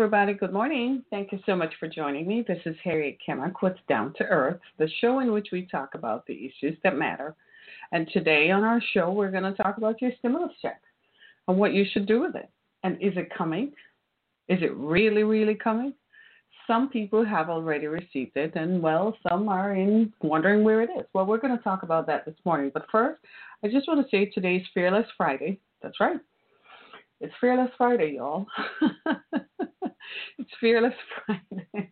[0.00, 1.04] Everybody, good morning.
[1.10, 2.42] Thank you so much for joining me.
[2.48, 6.24] This is Harriet Kimmick with Down to Earth, the show in which we talk about
[6.24, 7.36] the issues that matter.
[7.92, 10.80] And today on our show, we're going to talk about your stimulus check
[11.48, 12.48] and what you should do with it.
[12.82, 13.72] And is it coming?
[14.48, 15.92] Is it really, really coming?
[16.66, 21.04] Some people have already received it, and well, some are in wondering where it is.
[21.12, 22.70] Well, we're going to talk about that this morning.
[22.72, 23.20] But first,
[23.62, 25.60] I just want to say today's Fearless Friday.
[25.82, 26.20] That's right.
[27.20, 28.46] It's Fearless Friday, y'all.
[30.60, 30.94] Fearless
[31.26, 31.90] Friday.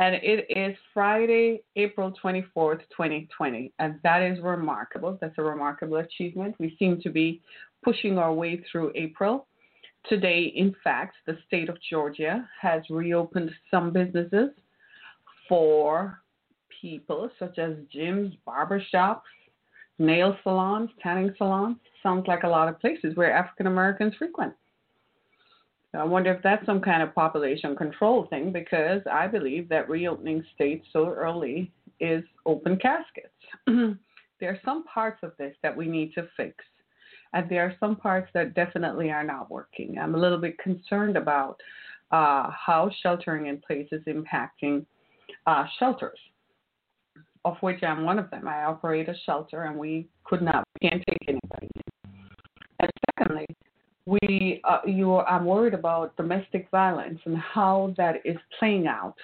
[0.00, 3.72] And it is Friday, April 24th, 2020.
[3.80, 5.18] And that is remarkable.
[5.20, 6.54] That's a remarkable achievement.
[6.60, 7.42] We seem to be
[7.84, 9.48] pushing our way through April.
[10.08, 14.50] Today, in fact, the state of Georgia has reopened some businesses
[15.48, 16.22] for
[16.80, 19.22] people such as gyms, barbershops,
[19.98, 21.76] nail salons, tanning salons.
[22.04, 24.54] Sounds like a lot of places where African Americans frequent.
[25.94, 30.44] I wonder if that's some kind of population control thing because I believe that reopening
[30.54, 33.32] states so early is open caskets.
[33.66, 36.64] there are some parts of this that we need to fix,
[37.32, 39.98] and there are some parts that definitely are not working.
[39.98, 41.58] I'm a little bit concerned about
[42.10, 44.84] uh, how sheltering in place is impacting
[45.46, 46.18] uh, shelters
[47.44, 48.46] of which I'm one of them.
[48.46, 51.70] I operate a shelter, and we could not, we can't take anybody.
[52.80, 53.46] And secondly,
[54.08, 59.16] we, uh, you, I'm worried about domestic violence and how that is playing out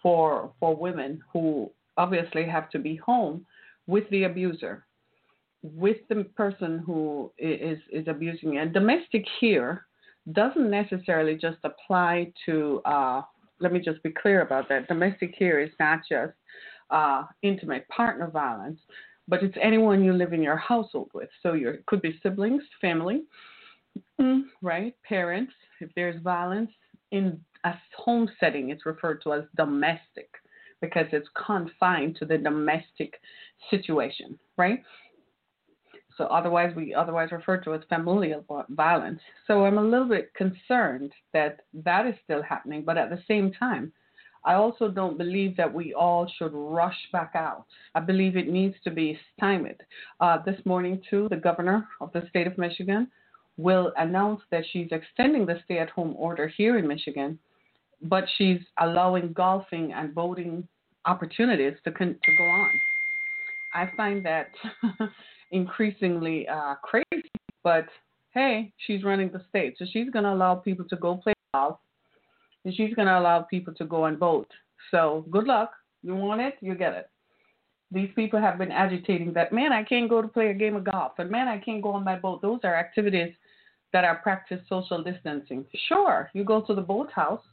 [0.00, 3.44] for for women who obviously have to be home
[3.86, 4.84] with the abuser,
[5.62, 8.58] with the person who is is abusing.
[8.58, 9.86] And domestic here
[10.32, 12.80] doesn't necessarily just apply to.
[12.84, 13.22] Uh,
[13.60, 14.88] let me just be clear about that.
[14.88, 16.34] Domestic here is not just
[16.90, 18.78] uh, intimate partner violence,
[19.26, 21.30] but it's anyone you live in your household with.
[21.42, 23.22] So it could be siblings, family,
[24.62, 24.94] right?
[25.06, 25.52] Parents.
[25.80, 26.70] If there's violence
[27.10, 30.30] in a home setting, it's referred to as domestic
[30.80, 33.14] because it's confined to the domestic
[33.70, 34.82] situation, right?
[36.16, 39.20] So otherwise, we otherwise refer to as familial violence.
[39.46, 43.52] So I'm a little bit concerned that that is still happening, but at the same
[43.52, 43.92] time,
[44.44, 47.64] I also don't believe that we all should rush back out.
[47.94, 49.80] I believe it needs to be stymied.
[50.20, 53.10] Uh, this morning, too, the governor of the state of Michigan
[53.56, 57.38] will announce that she's extending the stay at home order here in Michigan,
[58.02, 60.66] but she's allowing golfing and boating
[61.06, 62.70] opportunities to, con- to go on.
[63.74, 64.48] I find that
[65.52, 67.30] increasingly uh, crazy,
[67.62, 67.86] but
[68.32, 69.76] hey, she's running the state.
[69.78, 71.78] So she's going to allow people to go play golf
[72.64, 74.50] and she's going to allow people to go and vote.
[74.90, 75.72] So good luck.
[76.02, 77.10] You want it, you get it.
[77.90, 80.84] These people have been agitating that, man, I can't go to play a game of
[80.84, 82.42] golf, and man, I can't go on my boat.
[82.42, 83.32] Those are activities
[83.94, 85.64] that are practice social distancing.
[85.88, 87.44] Sure, you go to the boathouse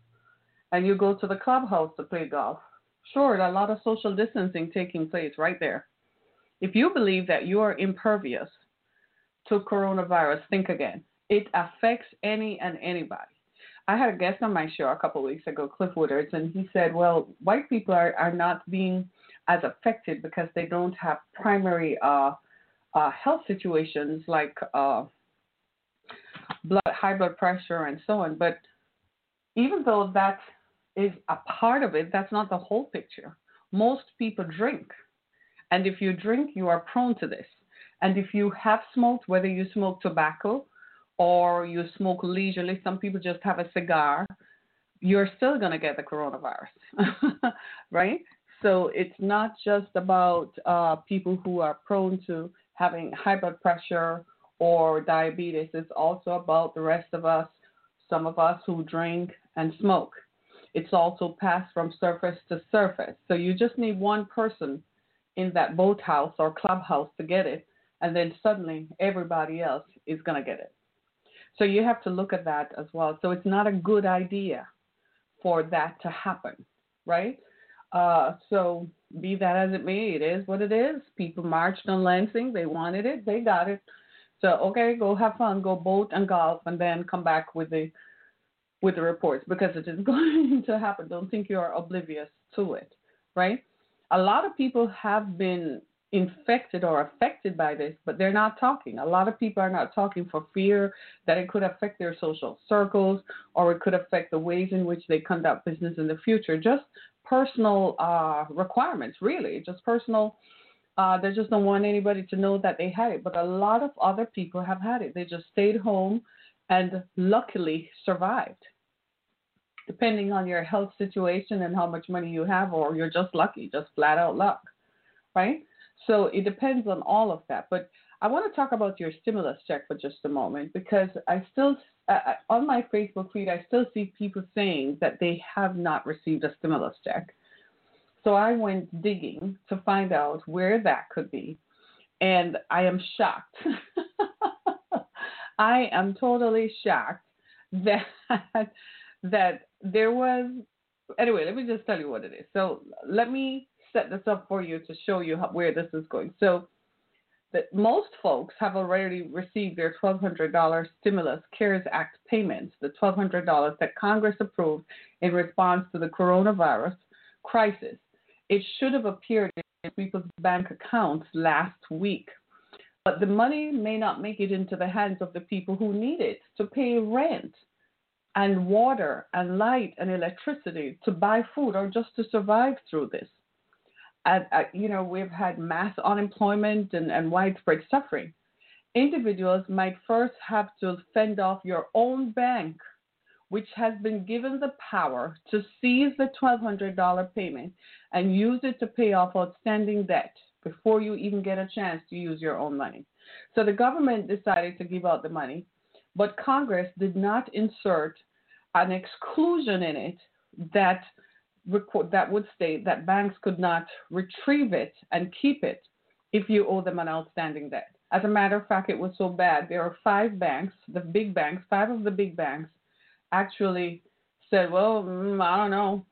[0.71, 2.57] and you go to the clubhouse to play golf.
[3.13, 5.85] Sure, a lot of social distancing taking place right there.
[6.59, 8.49] If you believe that you are impervious
[9.49, 11.03] to coronavirus, think again.
[11.29, 13.35] It affects any and anybody.
[13.87, 16.51] I had a guest on my show a couple of weeks ago, Cliff Woodards, and
[16.53, 19.07] he said, well, white people are, are not being
[19.47, 22.31] as affected because they don't have primary uh,
[22.95, 25.03] uh, health situations like uh,
[26.63, 28.35] blood, high blood pressure and so on.
[28.35, 28.59] But
[29.55, 30.39] even though that
[30.95, 33.35] is a part of it, that's not the whole picture.
[33.71, 34.91] Most people drink.
[35.71, 37.45] And if you drink, you are prone to this.
[38.01, 40.65] And if you have smoked, whether you smoke tobacco
[41.17, 44.25] or you smoke leisurely, some people just have a cigar,
[44.99, 47.53] you're still going to get the coronavirus,
[47.91, 48.19] right?
[48.61, 54.23] So it's not just about uh, people who are prone to having high blood pressure
[54.61, 55.69] or diabetes.
[55.73, 57.47] It's also about the rest of us,
[58.07, 60.13] some of us who drink and smoke.
[60.75, 63.15] It's also passed from surface to surface.
[63.27, 64.83] So you just need one person
[65.35, 67.65] in that boathouse or clubhouse to get it,
[68.01, 70.71] and then suddenly everybody else is going to get it.
[71.57, 73.17] So you have to look at that as well.
[73.23, 74.67] So it's not a good idea
[75.41, 76.55] for that to happen,
[77.07, 77.39] right?
[77.93, 78.87] Uh, so
[79.21, 81.01] be that as it may, it is what it is.
[81.17, 82.53] People marched on Lansing.
[82.53, 83.25] They wanted it.
[83.25, 83.81] They got it.
[84.41, 85.61] So, okay, go have fun.
[85.61, 87.91] Go boat and golf and then come back with the
[88.81, 91.07] with the reports because it is going to happen.
[91.07, 92.93] Don't think you are oblivious to it,
[93.35, 93.63] right?
[94.11, 98.99] A lot of people have been infected or affected by this, but they're not talking.
[98.99, 100.93] A lot of people are not talking for fear
[101.25, 103.21] that it could affect their social circles
[103.53, 106.57] or it could affect the ways in which they conduct business in the future.
[106.57, 106.83] Just
[107.23, 110.35] personal uh, requirements, really, just personal.
[110.97, 113.23] Uh, they just don't want anybody to know that they had it.
[113.23, 115.13] But a lot of other people have had it.
[115.13, 116.21] They just stayed home
[116.69, 118.63] and luckily survived.
[119.87, 123.69] Depending on your health situation and how much money you have, or you're just lucky,
[123.71, 124.61] just flat out luck,
[125.35, 125.63] right?
[126.07, 127.67] So it depends on all of that.
[127.69, 127.89] But
[128.21, 131.75] I want to talk about your stimulus check for just a moment because I still,
[132.07, 136.43] uh, on my Facebook feed, I still see people saying that they have not received
[136.43, 137.33] a stimulus check.
[138.23, 141.57] So I went digging to find out where that could be.
[142.19, 143.55] And I am shocked.
[145.59, 147.25] I am totally shocked
[147.71, 148.05] that
[149.23, 150.51] that there was
[151.19, 152.45] anyway, let me just tell you what it is.
[152.53, 156.05] So let me set this up for you to show you how, where this is
[156.09, 156.33] going.
[156.39, 156.67] So,
[157.53, 163.95] that most folks have already received their $1,200 stimulus CARES Act payments, the $1,200 that
[163.95, 164.85] Congress approved
[165.21, 166.95] in response to the coronavirus
[167.43, 167.97] crisis.
[168.51, 172.29] It should have appeared in people's bank accounts last week.
[173.05, 176.19] But the money may not make it into the hands of the people who need
[176.19, 177.55] it to pay rent
[178.35, 183.27] and water and light and electricity, to buy food, or just to survive through this
[184.25, 188.33] And, at, you know, we've had mass unemployment and, and widespread suffering.
[188.95, 192.77] Individuals might first have to fend off your own bank,
[193.51, 197.73] which has been given the power to seize the $1,200 payment
[198.13, 200.33] and use it to pay off outstanding debt
[200.63, 203.03] before you even get a chance to use your own money.
[203.53, 205.65] So the government decided to give out the money,
[206.15, 208.15] but Congress did not insert
[208.73, 210.17] an exclusion in it
[210.73, 211.03] that
[211.65, 215.83] that would state that banks could not retrieve it and keep it
[216.31, 217.97] if you owe them an outstanding debt.
[218.13, 219.67] As a matter of fact, it was so bad.
[219.67, 222.69] There are five banks, the big banks, five of the big banks
[223.31, 224.03] actually
[224.49, 226.05] said, well, mm, I don't know.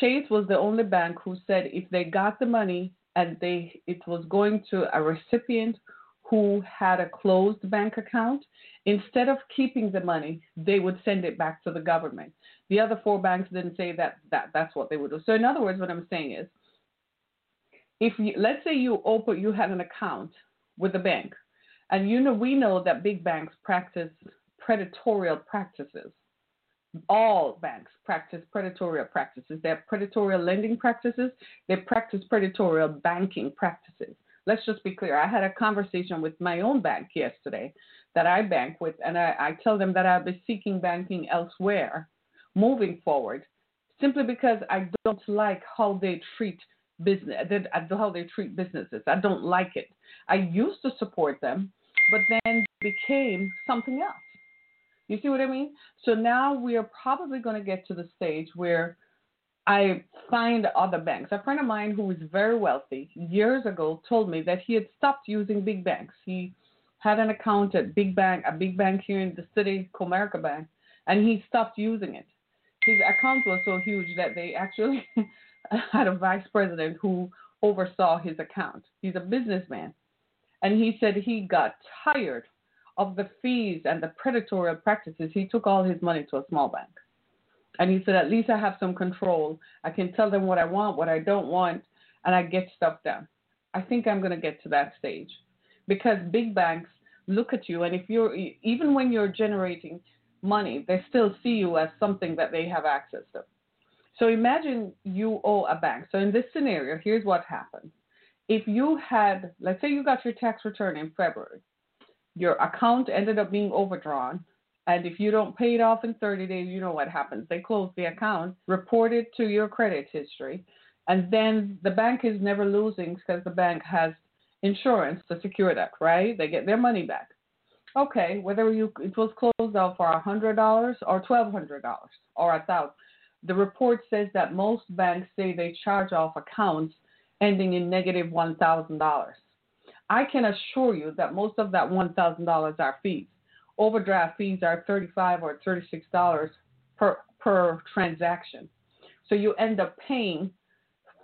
[0.00, 4.00] Chase was the only bank who said if they got the money and they it
[4.06, 5.76] was going to a recipient
[6.22, 8.44] who had a closed bank account,
[8.86, 12.32] instead of keeping the money, they would send it back to the government.
[12.70, 15.20] The other four banks didn't say that, that that's what they would do.
[15.26, 16.46] So in other words, what I'm saying is,
[18.00, 20.30] if you let's say you open you had an account
[20.78, 21.34] with a bank,
[21.90, 24.10] and you know we know that big banks practice
[24.58, 26.10] predatory practices.
[27.08, 29.60] All banks practice predatory practices.
[29.62, 31.30] They have predatory lending practices.
[31.68, 34.14] They practice predatory banking practices.
[34.46, 35.18] Let's just be clear.
[35.18, 37.72] I had a conversation with my own bank yesterday
[38.14, 42.08] that I bank with, and I, I tell them that I'll be seeking banking elsewhere
[42.54, 43.44] moving forward
[44.00, 46.58] simply because I don't like how they treat
[47.02, 49.02] business, uh, how they treat businesses.
[49.06, 49.88] I don't like it.
[50.28, 51.72] I used to support them,
[52.10, 54.14] but then became something else.
[55.08, 55.74] You see what I mean?
[56.04, 58.96] So now we are probably going to get to the stage where
[59.66, 61.32] I find other banks.
[61.32, 64.86] A friend of mine who is very wealthy years ago told me that he had
[64.96, 66.14] stopped using big banks.
[66.24, 66.54] He
[66.98, 70.68] had an account at big bank, a big bank here in the city, Comerica Bank,
[71.06, 72.26] and he stopped using it
[72.84, 75.06] his account was so huge that they actually
[75.92, 77.30] had a vice president who
[77.62, 78.84] oversaw his account.
[79.00, 79.94] He's a businessman.
[80.62, 82.44] And he said he got tired
[82.96, 85.30] of the fees and the predatory practices.
[85.34, 86.90] He took all his money to a small bank.
[87.78, 89.58] And he said, at least I have some control.
[89.82, 91.82] I can tell them what I want, what I don't want,
[92.24, 93.26] and I get stuff done.
[93.74, 95.30] I think I'm going to get to that stage
[95.88, 96.88] because big banks
[97.26, 99.98] look at you, and if you're, even when you're generating
[100.42, 103.42] money, they still see you as something that they have access to.
[104.18, 106.06] So imagine you owe a bank.
[106.12, 107.90] So in this scenario, here's what happens.
[108.48, 111.60] If you had, let's say you got your tax return in February,
[112.36, 114.44] your account ended up being overdrawn,
[114.86, 117.46] and if you don't pay it off in 30 days, you know what happens.
[117.48, 120.64] They close the account, report it to your credit history,
[121.08, 124.12] and then the bank is never losing because the bank has
[124.62, 126.36] insurance to secure that, right?
[126.36, 127.28] They get their money back.
[127.96, 132.10] Okay, whether you it was closed out for a hundred dollars or twelve hundred dollars
[132.34, 132.94] or a thousand.
[133.44, 136.94] The report says that most banks say they charge off accounts
[137.40, 139.36] ending in negative one thousand dollars.
[140.10, 143.26] I can assure you that most of that one thousand dollars are fees.
[143.78, 146.50] Overdraft fees are thirty-five or thirty-six dollars
[146.96, 148.68] per per transaction.
[149.28, 150.50] So you end up paying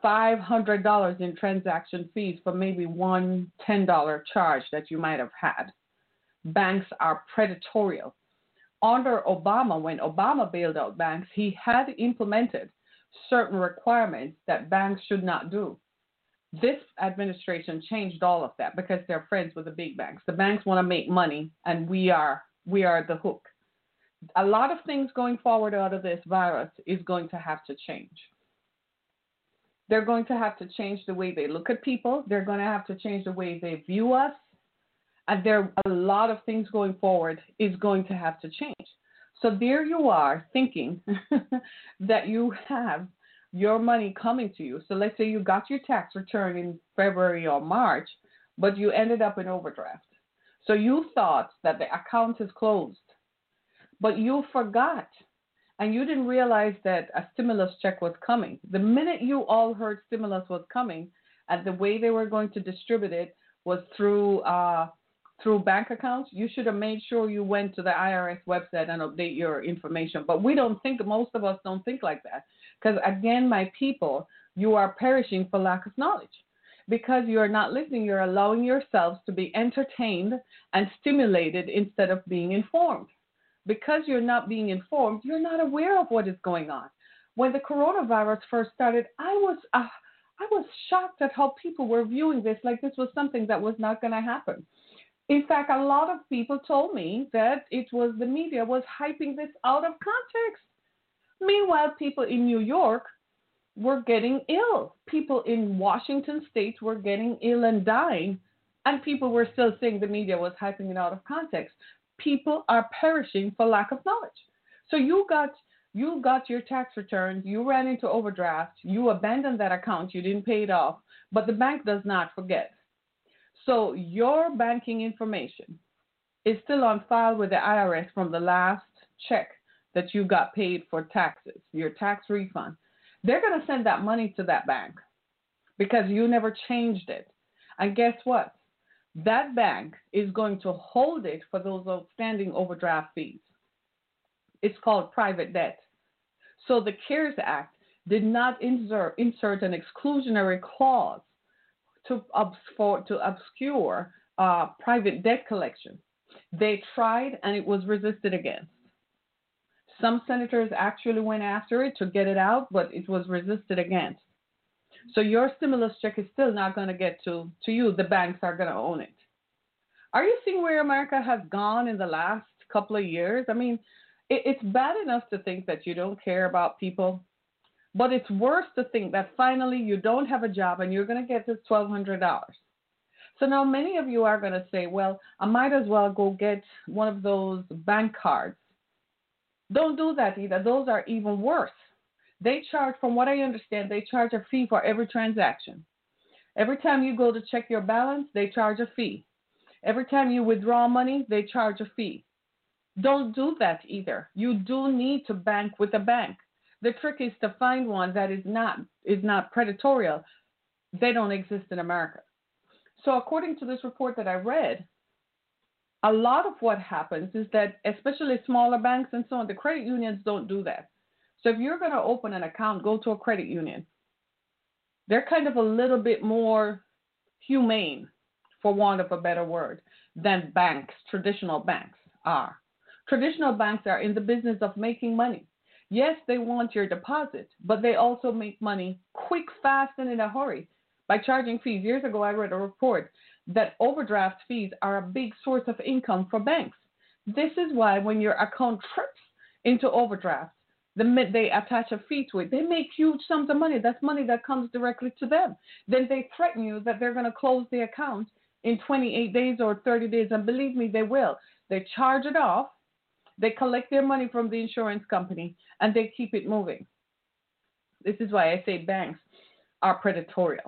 [0.02, 5.30] five hundred dollars in transaction fees for maybe one $10 charge that you might have
[5.38, 5.72] had
[6.44, 8.00] banks are predatory.
[8.82, 12.70] under Obama, when Obama bailed out banks, he had implemented
[13.28, 15.76] certain requirements that banks should not do.
[16.52, 20.22] This administration changed all of that because they're friends with the big banks.
[20.26, 23.42] The banks want to make money, and we are we are the hook.
[24.36, 27.76] A lot of things going forward out of this virus is going to have to
[27.86, 28.10] change.
[29.88, 32.24] They're going to have to change the way they look at people.
[32.26, 34.32] They're going to have to change the way they view us.
[35.28, 38.86] And there a lot of things going forward is going to have to change.
[39.40, 41.00] So there you are thinking
[42.00, 43.06] that you have
[43.52, 44.80] your money coming to you.
[44.86, 48.08] So let's say you got your tax return in February or March,
[48.58, 50.06] but you ended up in overdraft.
[50.66, 52.98] So you thought that the account is closed,
[54.00, 55.08] but you forgot
[55.80, 58.60] and you didn't realize that a stimulus check was coming.
[58.70, 61.08] The minute you all heard stimulus was coming,
[61.48, 64.88] and the way they were going to distribute it was through uh,
[65.42, 69.00] through bank accounts, you should have made sure you went to the IRS website and
[69.00, 70.24] update your information.
[70.26, 72.44] But we don't think, most of us don't think like that.
[72.80, 76.28] Because again, my people, you are perishing for lack of knowledge.
[76.88, 80.34] Because you are not listening, you're allowing yourselves to be entertained
[80.72, 83.06] and stimulated instead of being informed.
[83.66, 86.88] Because you're not being informed, you're not aware of what is going on.
[87.36, 89.86] When the coronavirus first started, I was uh,
[90.40, 93.74] I was shocked at how people were viewing this like this was something that was
[93.78, 94.66] not going to happen.
[95.28, 99.36] In fact, a lot of people told me that it was the media was hyping
[99.36, 100.64] this out of context.
[101.40, 103.04] Meanwhile, people in New York
[103.76, 104.94] were getting ill.
[105.06, 108.38] People in Washington state were getting ill and dying,
[108.84, 111.74] and people were still saying the media was hyping it out of context.
[112.18, 114.30] People are perishing for lack of knowledge.
[114.90, 115.50] So you got
[115.92, 120.46] you got your tax returns, you ran into overdraft, you abandoned that account, you didn't
[120.46, 120.98] pay it off,
[121.32, 122.70] but the bank does not forget.
[123.66, 125.78] So your banking information
[126.44, 128.84] is still on file with the IRS from the last
[129.28, 129.48] check
[129.94, 132.76] that you got paid for taxes, your tax refund.
[133.24, 134.94] They're going to send that money to that bank
[135.78, 137.30] because you never changed it.
[137.78, 138.54] And guess what?
[139.14, 143.40] That bank is going to hold it for those outstanding overdraft fees.
[144.62, 145.80] It's called private debt.
[146.68, 147.76] So the CARES Act
[148.08, 151.20] did not insert, insert an exclusionary clause
[152.08, 152.22] to,
[152.76, 155.98] for, to obscure uh, private debt collection.
[156.52, 158.70] They tried and it was resisted against.
[160.00, 164.20] Some senators actually went after it to get it out, but it was resisted against.
[165.14, 167.92] So your stimulus check is still not going to get to, to you.
[167.92, 169.14] The banks are going to own it.
[170.12, 173.46] Are you seeing where America has gone in the last couple of years?
[173.48, 173.78] I mean,
[174.28, 177.22] it, it's bad enough to think that you don't care about people,
[177.94, 181.20] but it's worse to think that finally you don't have a job and you're going
[181.20, 182.42] to get this $1,200.
[183.38, 186.30] So now many of you are going to say, well, I might as well go
[186.32, 188.56] get one of those bank cards.
[189.72, 190.62] Don't do that either.
[190.62, 191.70] Those are even worse.
[192.40, 195.84] They charge, from what I understand, they charge a fee for every transaction.
[196.56, 199.24] Every time you go to check your balance, they charge a fee.
[199.84, 202.24] Every time you withdraw money, they charge a fee.
[203.00, 204.28] Don't do that either.
[204.34, 206.36] You do need to bank with a bank.
[206.82, 210.08] The trick is to find one that is not is not predatory.
[210.98, 212.20] They don't exist in America.
[213.04, 214.84] So according to this report that I read,
[216.02, 219.84] a lot of what happens is that especially smaller banks and so on, the credit
[219.84, 220.88] unions don't do that.
[221.42, 223.86] So if you're going to open an account, go to a credit union.
[225.08, 226.84] They're kind of a little bit more
[227.46, 228.08] humane,
[228.62, 229.80] for want of a better word,
[230.14, 232.56] than banks, traditional banks are.
[233.08, 235.46] Traditional banks are in the business of making money.
[235.88, 240.28] Yes, they want your deposit, but they also make money quick, fast, and in a
[240.28, 240.68] hurry
[241.08, 241.82] by charging fees.
[241.82, 243.10] Years ago, I read a report
[243.54, 246.76] that overdraft fees are a big source of income for banks.
[247.26, 249.20] This is why when your account trips
[249.64, 250.52] into overdraft,
[250.96, 252.50] the, they attach a fee to it.
[252.50, 253.78] They make huge sums of money.
[253.78, 255.56] That's money that comes directly to them.
[255.86, 258.28] Then they threaten you that they're going to close the account
[258.64, 261.38] in 28 days or 30 days, and believe me, they will.
[261.68, 262.68] They charge it off
[263.40, 266.86] they collect their money from the insurance company and they keep it moving.
[268.04, 269.18] This is why I say banks
[269.82, 270.58] are predatory.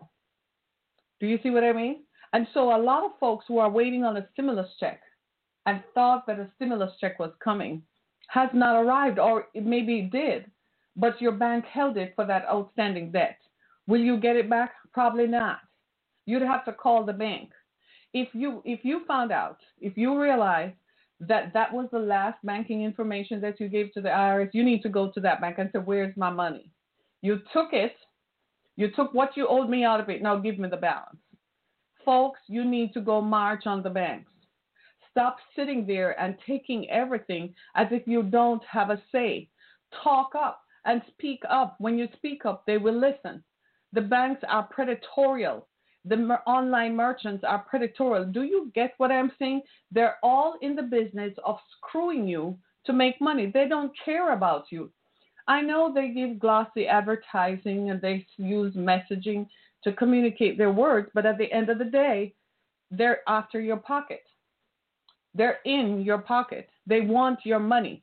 [1.21, 2.05] Do you see what I mean?
[2.33, 5.01] And so a lot of folks who are waiting on a stimulus check
[5.67, 7.83] and thought that a stimulus check was coming
[8.29, 10.51] has not arrived, or maybe it did,
[10.97, 13.37] but your bank held it for that outstanding debt.
[13.87, 14.73] Will you get it back?
[14.93, 15.59] Probably not.
[16.25, 17.51] You'd have to call the bank.
[18.15, 20.73] If you if you found out, if you realize
[21.21, 24.83] that that was the last banking information that you gave to the IRS, you need
[24.83, 26.71] to go to that bank and say, Where's my money?
[27.23, 27.95] You took it,
[28.77, 31.19] you took what you owed me out of it, now give me the balance.
[32.04, 34.30] Folks, you need to go march on the banks.
[35.11, 39.49] Stop sitting there and taking everything as if you don't have a say.
[40.02, 41.76] Talk up and speak up.
[41.78, 43.44] When you speak up, they will listen.
[43.92, 45.62] The banks are predatorial.
[46.06, 48.32] The mer- online merchants are predatorial.
[48.32, 49.62] Do you get what I'm saying?
[49.92, 53.50] They're all in the business of screwing you to make money.
[53.52, 54.90] They don't care about you.
[55.47, 59.47] I know they give glossy advertising and they use messaging
[59.85, 62.35] to communicate their words, but at the end of the day,
[62.91, 64.23] they're after your pocket.
[65.35, 66.69] They're in your pocket.
[66.87, 68.03] They want your money.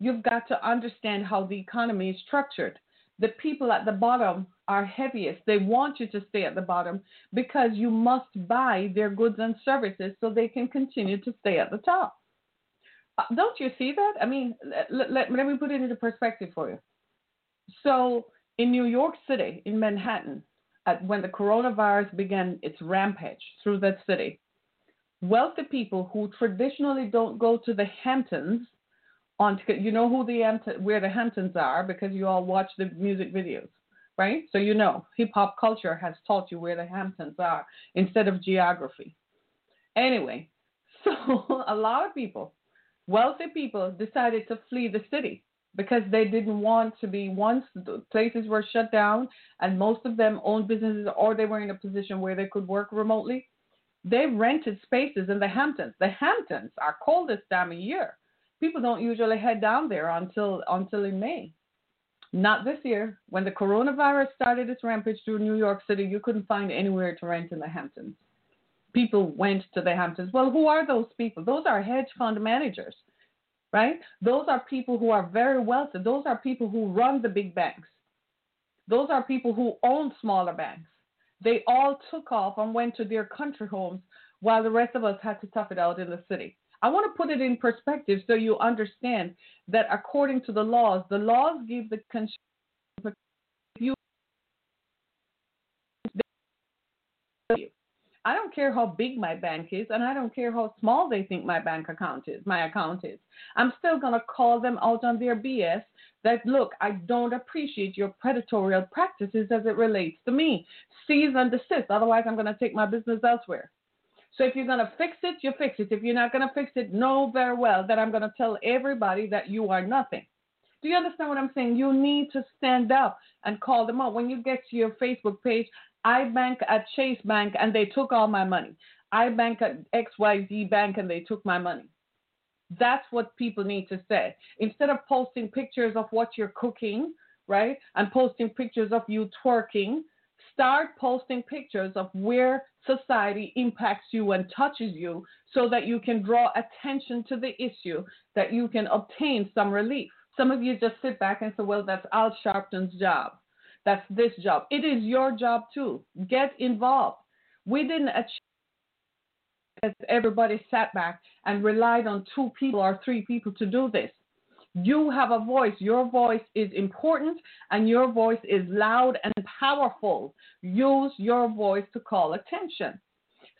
[0.00, 2.78] You've got to understand how the economy is structured.
[3.18, 5.42] The people at the bottom are heaviest.
[5.46, 7.00] They want you to stay at the bottom
[7.34, 11.70] because you must buy their goods and services so they can continue to stay at
[11.70, 12.16] the top.
[13.18, 14.14] Uh, don't you see that?
[14.20, 14.54] I mean,
[14.90, 16.78] let, let, let me put it into perspective for you.
[17.82, 18.24] So,
[18.58, 20.51] in New York City, in Manhattan, at,
[21.02, 24.40] when the coronavirus began its rampage through that city,
[25.20, 28.66] wealthy people who traditionally don't go to the Hamptons,
[29.38, 30.42] on you know who the
[30.80, 33.68] where the Hamptons are because you all watch the music videos,
[34.18, 34.44] right?
[34.52, 38.42] So you know hip hop culture has taught you where the Hamptons are instead of
[38.42, 39.16] geography.
[39.96, 40.48] Anyway,
[41.04, 42.54] so a lot of people
[43.06, 45.42] wealthy people decided to flee the city
[45.74, 49.28] because they didn't want to be once the places were shut down
[49.60, 52.68] and most of them owned businesses or they were in a position where they could
[52.68, 53.48] work remotely
[54.04, 55.94] they rented spaces in the hamptons.
[56.00, 58.16] The hamptons are coldest time of year.
[58.60, 61.52] People don't usually head down there until until in may.
[62.32, 63.20] Not this year.
[63.28, 67.26] When the coronavirus started its rampage through new york city you couldn't find anywhere to
[67.26, 68.14] rent in the hamptons.
[68.92, 70.30] People went to the Hamptons.
[70.34, 71.42] Well, who are those people?
[71.42, 72.94] Those are hedge fund managers,
[73.72, 74.00] right?
[74.20, 75.98] Those are people who are very wealthy.
[75.98, 77.88] Those are people who run the big banks.
[78.88, 80.88] Those are people who own smaller banks.
[81.42, 84.00] They all took off and went to their country homes
[84.40, 86.56] while the rest of us had to tough it out in the city.
[86.82, 89.34] I want to put it in perspective so you understand
[89.68, 93.14] that according to the laws, the laws give the consumer
[98.24, 101.24] I don't care how big my bank is, and I don't care how small they
[101.24, 103.18] think my bank account is, my account is.
[103.56, 105.82] I'm still going to call them out on their BS
[106.22, 110.66] that, look, I don't appreciate your predatory practices as it relates to me.
[111.06, 111.90] Cease and desist.
[111.90, 113.70] Otherwise, I'm going to take my business elsewhere.
[114.38, 115.88] So if you're going to fix it, you fix it.
[115.90, 118.56] If you're not going to fix it, know very well that I'm going to tell
[118.62, 120.24] everybody that you are nothing.
[120.80, 121.76] Do you understand what I'm saying?
[121.76, 124.14] You need to stand up and call them out.
[124.14, 125.68] When you get to your Facebook page,
[126.04, 128.74] I bank at Chase Bank and they took all my money.
[129.12, 131.88] I bank at XYZ Bank and they took my money.
[132.78, 134.34] That's what people need to say.
[134.58, 137.12] Instead of posting pictures of what you're cooking,
[137.46, 140.00] right, and posting pictures of you twerking,
[140.52, 146.22] start posting pictures of where society impacts you and touches you so that you can
[146.22, 150.10] draw attention to the issue, that you can obtain some relief.
[150.36, 153.32] Some of you just sit back and say, well, that's Al Sharpton's job.
[153.84, 154.64] That's this job.
[154.70, 156.02] It is your job too.
[156.28, 157.18] Get involved.
[157.64, 158.40] We didn't achieve
[159.82, 164.10] as everybody sat back and relied on two people or three people to do this.
[164.74, 165.74] You have a voice.
[165.78, 167.38] Your voice is important
[167.70, 170.34] and your voice is loud and powerful.
[170.62, 172.98] Use your voice to call attention.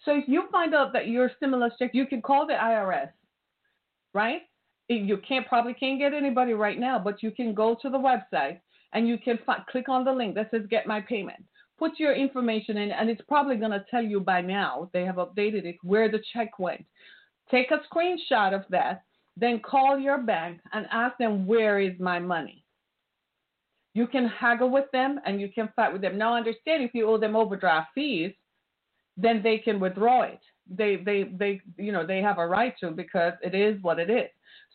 [0.05, 3.11] So if you find out that your stimulus check, you can call the IRS,
[4.15, 4.43] right?
[4.89, 8.61] You can't probably can't get anybody right now, but you can go to the website
[8.93, 11.43] and you can fi- click on the link that says get my payment.
[11.79, 15.17] Put your information in, and it's probably going to tell you by now, they have
[15.17, 16.85] updated it, where the check went.
[17.51, 19.03] Take a screenshot of that,
[19.37, 22.65] then call your bank and ask them, where is my money?
[23.95, 26.17] You can haggle with them and you can fight with them.
[26.17, 28.33] Now, understand if you owe them overdraft fees,
[29.17, 30.41] then they can withdraw it.
[30.71, 34.09] They, they, they, you know, they have a right to because it is what it
[34.09, 34.31] is.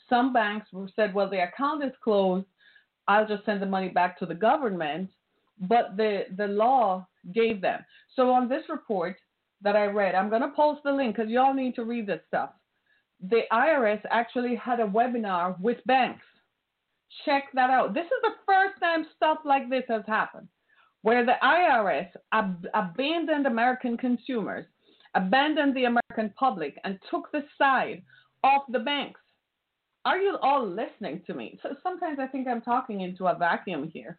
[0.10, 2.46] Some banks said, well, the account is closed
[3.08, 5.10] I'll just send the money back to the government.
[5.60, 7.84] But the, the law gave them.
[8.16, 9.18] So on this report
[9.62, 12.22] that I read, I'm going to post the link because y'all need to read this
[12.28, 12.52] stuff.
[13.30, 16.24] The IRS actually had a webinar with banks.
[17.26, 17.94] Check that out.
[17.94, 20.48] This is the first time stuff like this has happened,
[21.02, 24.66] where the IRS ab- abandoned American consumers,
[25.16, 28.04] abandoned the American public, and took the side
[28.44, 29.20] of the banks.
[30.08, 31.60] Are you all listening to me?
[31.62, 34.18] So sometimes I think I'm talking into a vacuum here.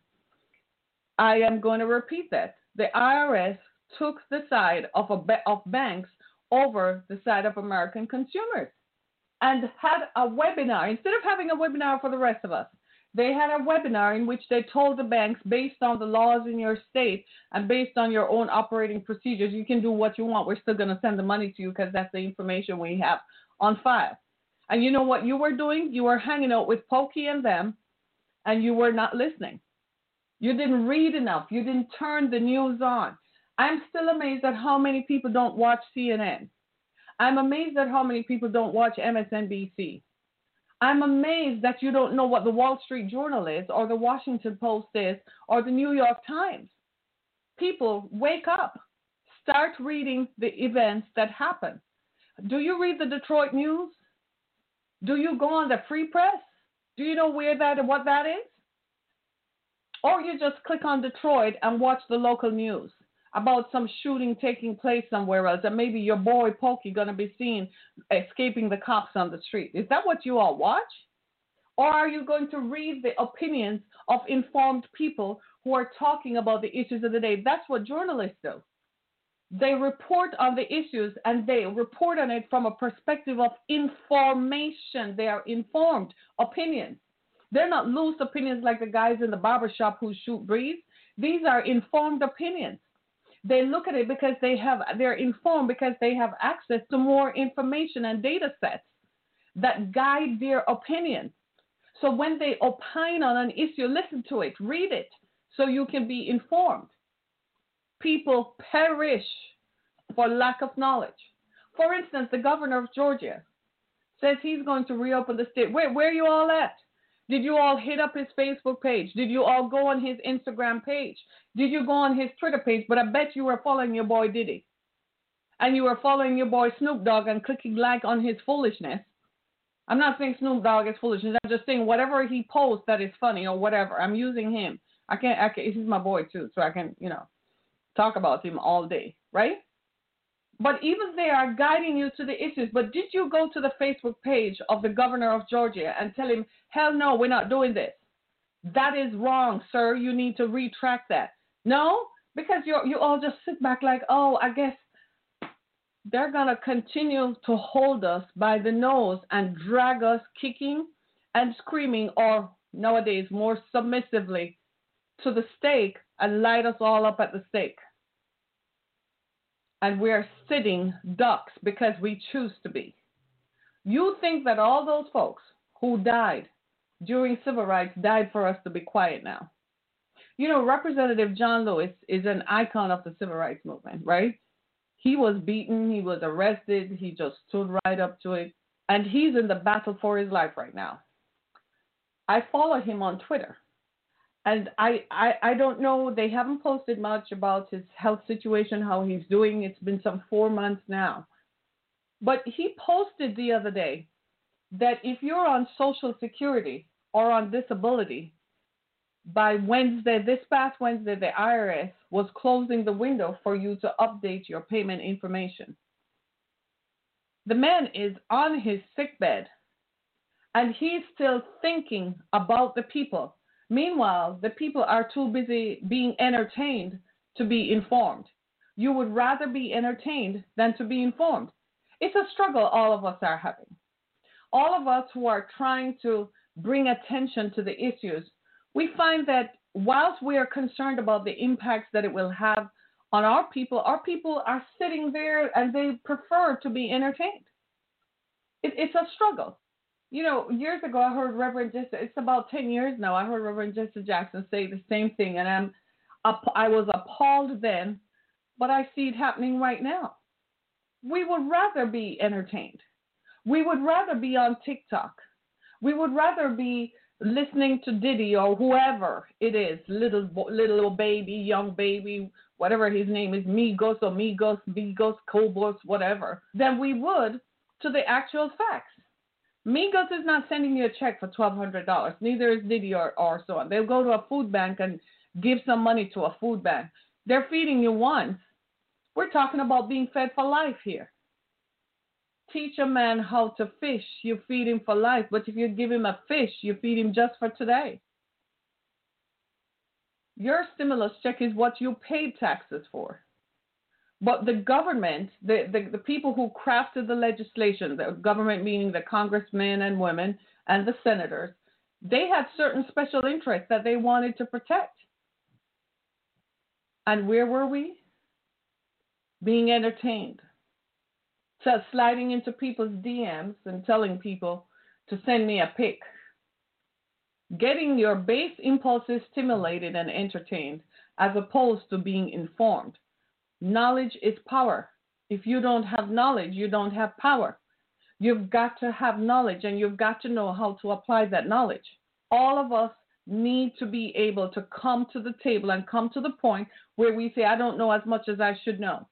[1.16, 2.56] I am going to repeat that.
[2.76, 3.56] The IRS
[3.98, 6.10] took the side of, a, of banks
[6.52, 8.68] over the side of American consumers
[9.40, 10.90] and had a webinar.
[10.90, 12.66] Instead of having a webinar for the rest of us,
[13.14, 16.58] they had a webinar in which they told the banks, based on the laws in
[16.58, 20.46] your state and based on your own operating procedures, you can do what you want.
[20.46, 23.20] We're still going to send the money to you because that's the information we have
[23.58, 24.18] on file.
[24.70, 25.90] And you know what you were doing?
[25.92, 27.74] You were hanging out with Pokey and them,
[28.44, 29.60] and you were not listening.
[30.40, 31.46] You didn't read enough.
[31.50, 33.16] You didn't turn the news on.
[33.58, 36.48] I'm still amazed at how many people don't watch CNN.
[37.18, 40.02] I'm amazed at how many people don't watch MSNBC.
[40.80, 44.56] I'm amazed that you don't know what the Wall Street Journal is, or the Washington
[44.60, 45.16] Post is,
[45.48, 46.68] or the New York Times.
[47.58, 48.78] People, wake up.
[49.42, 51.80] Start reading the events that happen.
[52.46, 53.90] Do you read the Detroit News?
[55.04, 56.36] Do you go on the Free Press?
[56.96, 58.46] Do you know where that and what that is?
[60.02, 62.90] Or you just click on Detroit and watch the local news
[63.34, 67.68] about some shooting taking place somewhere else, and maybe your boy Pokey gonna be seen
[68.10, 69.70] escaping the cops on the street.
[69.74, 70.82] Is that what you all watch?
[71.76, 76.62] Or are you going to read the opinions of informed people who are talking about
[76.62, 77.42] the issues of the day?
[77.44, 78.54] That's what journalists do.
[79.50, 85.14] They report on the issues and they report on it from a perspective of information.
[85.16, 86.98] They are informed opinions.
[87.50, 90.82] They're not loose opinions like the guys in the barbershop who shoot breeze.
[91.16, 92.78] These are informed opinions.
[93.42, 97.34] They look at it because they have they're informed because they have access to more
[97.34, 98.84] information and data sets
[99.56, 101.30] that guide their opinions.
[102.00, 105.08] So when they opine on an issue, listen to it, read it,
[105.56, 106.88] so you can be informed.
[108.00, 109.26] People perish
[110.14, 111.10] for lack of knowledge.
[111.76, 113.42] For instance, the governor of Georgia
[114.20, 115.72] says he's going to reopen the state.
[115.72, 116.74] Where, where are you all at?
[117.28, 119.12] Did you all hit up his Facebook page?
[119.12, 121.16] Did you all go on his Instagram page?
[121.56, 122.86] Did you go on his Twitter page?
[122.88, 124.64] But I bet you were following your boy Diddy.
[125.60, 129.00] And you were following your boy Snoop Dogg and clicking like on his foolishness.
[129.88, 131.36] I'm not saying Snoop Dogg is foolishness.
[131.42, 134.00] I'm just saying whatever he posts that is funny or whatever.
[134.00, 134.78] I'm using him.
[135.08, 135.38] I can't.
[135.38, 137.26] I can, he's my boy too, so I can you know
[137.98, 139.58] talk about him all day, right?
[140.60, 142.70] But even they are guiding you to the issues.
[142.72, 146.28] But did you go to the Facebook page of the governor of Georgia and tell
[146.28, 147.92] him, hell no, we're not doing this?
[148.64, 149.94] That is wrong, sir.
[149.94, 151.30] You need to retract that.
[151.64, 154.76] No, because you you all just sit back like, oh, I guess
[156.10, 160.86] they're gonna continue to hold us by the nose and drag us kicking
[161.34, 164.58] and screaming, or nowadays more submissively,
[165.22, 167.78] to the stake and light us all up at the stake
[169.82, 172.94] and we're sitting ducks because we choose to be.
[173.84, 175.42] You think that all those folks
[175.80, 176.48] who died
[177.04, 179.50] during civil rights died for us to be quiet now.
[180.36, 184.34] You know, Representative John Lewis is an icon of the civil rights movement, right?
[184.96, 188.52] He was beaten, he was arrested, he just stood right up to it,
[188.88, 191.00] and he's in the battle for his life right now.
[192.28, 193.56] I follow him on Twitter
[194.48, 196.12] and I, I I don't know.
[196.14, 199.62] They haven't posted much about his health situation, how he's doing.
[199.62, 201.26] It's been some four months now,
[202.22, 204.06] but he posted the other day
[204.72, 208.32] that if you're on Social Security or on disability,
[209.34, 214.48] by Wednesday, this past Wednesday, the IRS was closing the window for you to update
[214.48, 215.76] your payment information.
[217.46, 219.46] The man is on his sick bed
[220.54, 223.36] and he's still thinking about the people
[223.70, 226.98] Meanwhile, the people are too busy being entertained
[227.36, 228.24] to be informed.
[228.76, 231.50] You would rather be entertained than to be informed.
[232.00, 233.74] It's a struggle all of us are having.
[234.52, 238.30] All of us who are trying to bring attention to the issues,
[238.74, 242.68] we find that whilst we are concerned about the impacts that it will have
[243.12, 247.44] on our people, our people are sitting there and they prefer to be entertained.
[248.62, 249.58] It, it's a struggle
[250.10, 251.88] you know, years ago I heard Reverend Jesse.
[251.92, 253.14] It's about ten years now.
[253.14, 255.72] I heard Reverend Jesse Jackson say the same thing, and I'm,
[256.54, 258.00] I was appalled then,
[258.58, 260.16] but I see it happening right now.
[261.08, 262.80] We would rather be entertained.
[263.44, 265.12] We would rather be on TikTok.
[265.80, 271.74] We would rather be listening to Diddy or whoever it is, little little baby, young
[271.74, 277.40] baby, whatever his name is, Migos or Migos, Migos, Cobos, whatever, than we would
[277.82, 278.90] to the actual facts.
[279.66, 282.14] Migos is not sending you a check for twelve hundred dollars.
[282.20, 283.68] Neither is Diddy or, or so on.
[283.68, 285.00] They'll go to a food bank and
[285.40, 286.88] give some money to a food bank.
[287.26, 288.38] They're feeding you once.
[289.14, 291.10] We're talking about being fed for life here.
[292.52, 295.26] Teach a man how to fish, you feed him for life.
[295.30, 298.00] But if you give him a fish, you feed him just for today.
[300.36, 303.20] Your stimulus check is what you paid taxes for.
[304.20, 309.02] But the government, the, the, the people who crafted the legislation, the government meaning the
[309.02, 311.54] congressmen and women and the senators,
[312.02, 314.96] they had certain special interests that they wanted to protect.
[317.06, 317.98] And where were we?
[319.44, 320.40] Being entertained.
[321.64, 324.66] to sliding into people's DMs and telling people
[325.08, 326.00] to send me a pic.
[327.58, 330.82] Getting your base impulses stimulated and entertained
[331.18, 332.94] as opposed to being informed.
[333.60, 334.90] Knowledge is power.
[335.30, 337.58] If you don't have knowledge, you don't have power.
[338.20, 341.84] You've got to have knowledge and you've got to know how to apply that knowledge.
[342.30, 342.90] All of us
[343.26, 346.66] need to be able to come to the table and come to the point
[346.96, 349.06] where we say, I don't know as much as I should know,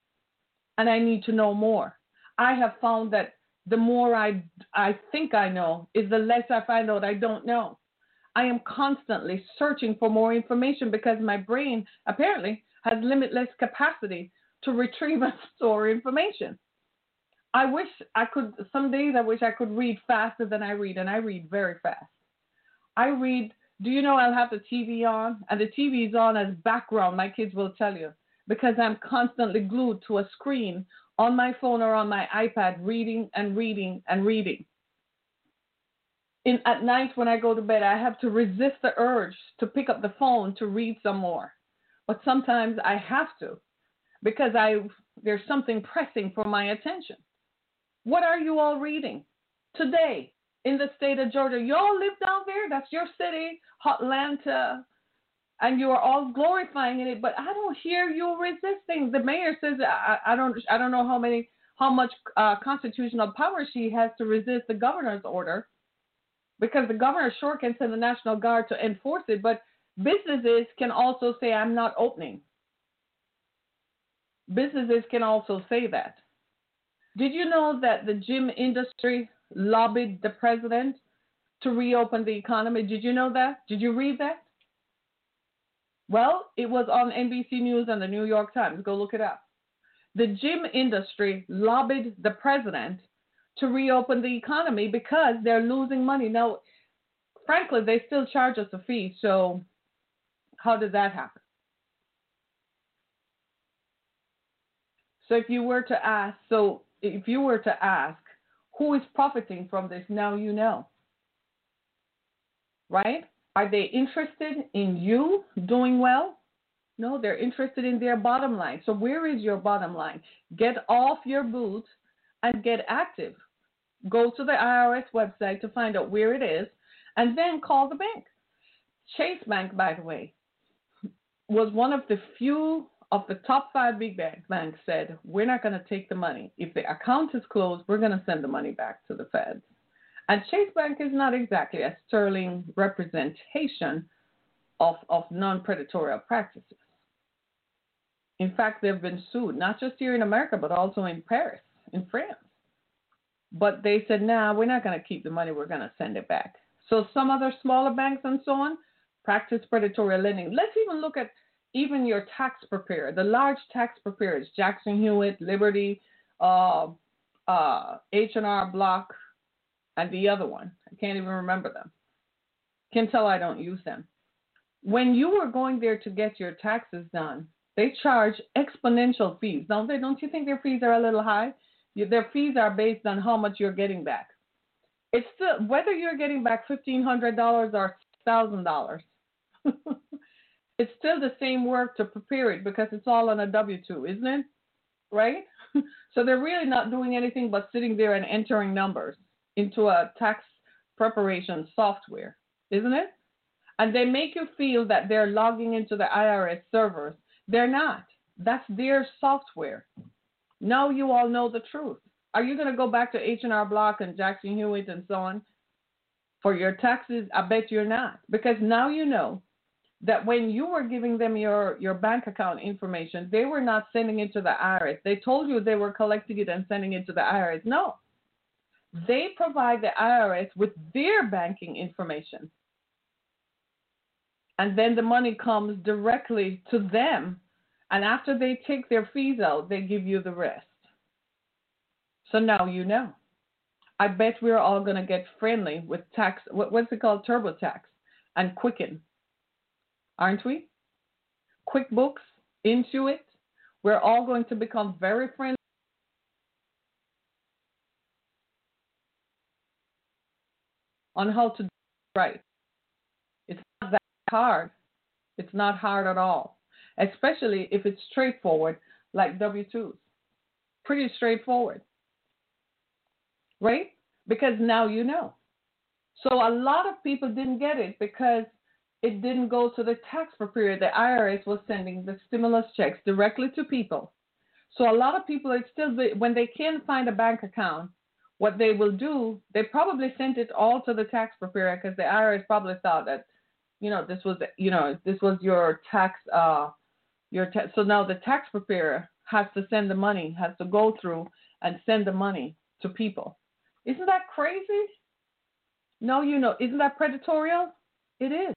[0.77, 1.97] and I need to know more.
[2.37, 3.35] I have found that
[3.67, 7.45] the more I, I think I know is the less I find out I don't
[7.45, 7.77] know.
[8.35, 14.31] I am constantly searching for more information because my brain apparently has limitless capacity
[14.63, 16.57] to retrieve and store information.
[17.53, 20.97] I wish I could, some days I wish I could read faster than I read,
[20.97, 22.05] and I read very fast.
[22.95, 25.41] I read, do you know I'll have the TV on?
[25.49, 28.11] And the TV is on as background, my kids will tell you,
[28.47, 30.85] because I'm constantly glued to a screen
[31.17, 34.65] on my phone or on my iPad, reading and reading and reading.
[36.45, 39.67] In, at night when I go to bed, I have to resist the urge to
[39.67, 41.51] pick up the phone to read some more.
[42.07, 43.57] But sometimes I have to
[44.23, 44.77] because I
[45.23, 47.17] there's something pressing for my attention.
[48.03, 49.23] What are you all reading
[49.75, 50.31] today
[50.63, 51.59] in the state of Georgia?
[51.59, 52.69] You all live down there.
[52.69, 54.85] That's your city, Atlanta,
[55.59, 57.21] and you are all glorifying it.
[57.21, 59.11] But I don't hear you resisting.
[59.11, 63.33] The mayor says I, I don't I don't know how many how much uh, constitutional
[63.37, 65.67] power she has to resist the governor's order,
[66.59, 69.61] because the governor sure can send the National Guard to enforce it, but
[69.97, 72.41] businesses can also say I'm not opening.
[74.53, 76.15] Businesses can also say that.
[77.17, 80.97] Did you know that the gym industry lobbied the president
[81.61, 82.83] to reopen the economy?
[82.83, 83.61] Did you know that?
[83.67, 84.43] Did you read that?
[86.09, 88.81] Well, it was on NBC News and the New York Times.
[88.83, 89.41] Go look it up.
[90.15, 93.01] The gym industry lobbied the president
[93.57, 96.29] to reopen the economy because they're losing money.
[96.29, 96.59] Now,
[97.45, 99.15] frankly, they still charge us a fee.
[99.19, 99.63] So,
[100.57, 101.41] how did that happen?
[105.27, 108.19] So, if you were to ask, so if you were to ask
[108.77, 110.87] who is profiting from this, now you know.
[112.89, 113.25] Right?
[113.55, 116.37] Are they interested in you doing well?
[116.99, 118.81] No, they're interested in their bottom line.
[118.85, 120.21] So, where is your bottom line?
[120.57, 121.87] Get off your boots
[122.43, 123.35] and get active.
[124.09, 126.67] Go to the IRS website to find out where it is
[127.17, 128.25] and then call the bank.
[129.15, 130.33] Chase Bank, by the way,
[131.49, 134.17] was one of the few of the top five big
[134.49, 136.51] banks said, we're not going to take the money.
[136.57, 139.61] If the account is closed, we're going to send the money back to the feds.
[140.29, 144.05] And Chase Bank is not exactly a sterling representation
[144.81, 146.77] of, of non predatory practices.
[148.39, 151.61] In fact, they've been sued, not just here in America, but also in Paris,
[151.93, 152.35] in France.
[153.53, 156.17] But they said, nah, we're not going to keep the money, we're going to send
[156.17, 156.55] it back.
[156.89, 158.77] So some other smaller banks and so on
[159.23, 160.53] practice predatory lending.
[160.53, 161.31] Let's even look at
[161.73, 166.01] even your tax preparer, the large tax preparers, Jackson Hewitt, Liberty,
[166.39, 166.87] uh,
[167.47, 169.13] uh, H&R Block,
[169.97, 170.71] and the other one.
[170.91, 171.91] I can't even remember them.
[172.93, 174.05] Can tell I don't use them.
[174.83, 179.65] When you were going there to get your taxes done, they charge exponential fees.
[179.67, 179.97] Don't they?
[179.97, 181.53] Don't you think their fees are a little high?
[181.95, 184.27] Their fees are based on how much you're getting back.
[185.13, 189.01] It's still whether you're getting back fifteen hundred dollars or thousand dollars.
[190.77, 194.05] it's still the same work to prepare it because it's all on a W 2,
[194.05, 194.45] isn't it?
[195.11, 195.43] Right?
[196.13, 199.17] so they're really not doing anything but sitting there and entering numbers
[199.55, 200.43] into a tax
[200.97, 202.37] preparation software,
[202.71, 203.09] isn't it?
[203.79, 207.15] And they make you feel that they're logging into the IRS servers.
[207.47, 208.05] They're not.
[208.37, 209.85] That's their software.
[210.61, 211.97] Now you all know the truth.
[212.33, 215.41] Are you going to go back to H&R Block and Jackson Hewitt and so on
[216.41, 217.27] for your taxes?
[217.33, 219.41] I bet you're not because now you know
[220.07, 224.21] that when you were giving them your, your bank account information, they were not sending
[224.21, 224.99] it to the IRS.
[225.03, 227.65] They told you they were collecting it and sending it to the IRS.
[227.65, 227.95] No.
[229.05, 232.49] They provide the IRS with their banking information.
[234.59, 237.41] And then the money comes directly to them.
[237.91, 240.65] And after they take their fees out, they give you the rest.
[242.31, 243.09] So now you know.
[243.99, 246.41] I bet we're all going to get friendly with tax.
[246.49, 247.25] What, what's it called?
[247.25, 247.81] TurboTax
[248.37, 249.01] and Quicken
[250.19, 250.67] aren't we?
[251.73, 252.23] QuickBooks,
[252.65, 253.19] Intuit,
[253.83, 255.55] we're all going to become very friendly.
[261.15, 261.69] On how to do
[262.15, 262.41] it right.
[263.47, 264.71] It's not that hard.
[265.37, 266.59] It's not hard at all,
[266.99, 268.77] especially if it's straightforward
[269.13, 269.93] like W 2s.
[270.85, 271.81] Pretty straightforward.
[273.61, 273.91] right?
[274.27, 275.33] Because now you know.
[276.23, 278.45] So a lot of people didn't get it because
[279.01, 280.77] it didn't go to the tax preparer.
[280.77, 284.11] The IRS was sending the stimulus checks directly to people.
[284.75, 287.91] So a lot of people are still, when they can't find a bank account,
[288.39, 292.03] what they will do, they probably sent it all to the tax preparer because the
[292.03, 293.25] IRS probably thought that,
[293.79, 296.69] you know, this was, you know, this was your tax, uh,
[297.31, 301.27] your so now the tax preparer has to send the money, has to go through
[301.61, 303.37] and send the money to people.
[303.85, 304.85] Isn't that crazy?
[305.99, 307.51] No, you know, isn't that predatory?
[308.19, 308.53] It is.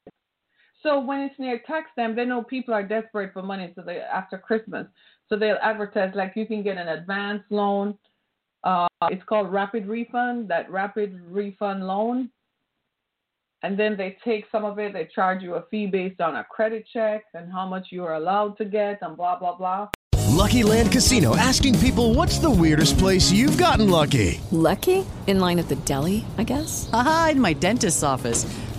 [0.83, 3.73] So when it's near tax time, they know people are desperate for money.
[3.75, 4.87] So they after Christmas,
[5.29, 7.99] so they'll advertise like you can get an advance loan.
[8.65, 10.49] Uh, it's called rapid refund.
[10.49, 12.31] That rapid refund loan,
[13.63, 14.93] and then they take some of it.
[14.93, 18.15] They charge you a fee based on a credit check and how much you are
[18.15, 19.89] allowed to get, and blah blah blah.
[20.31, 25.59] Lucky Land Casino asking people, "What's the weirdest place you've gotten lucky?" Lucky in line
[25.59, 26.89] at the deli, I guess.
[26.93, 28.47] Aha, in my dentist's office.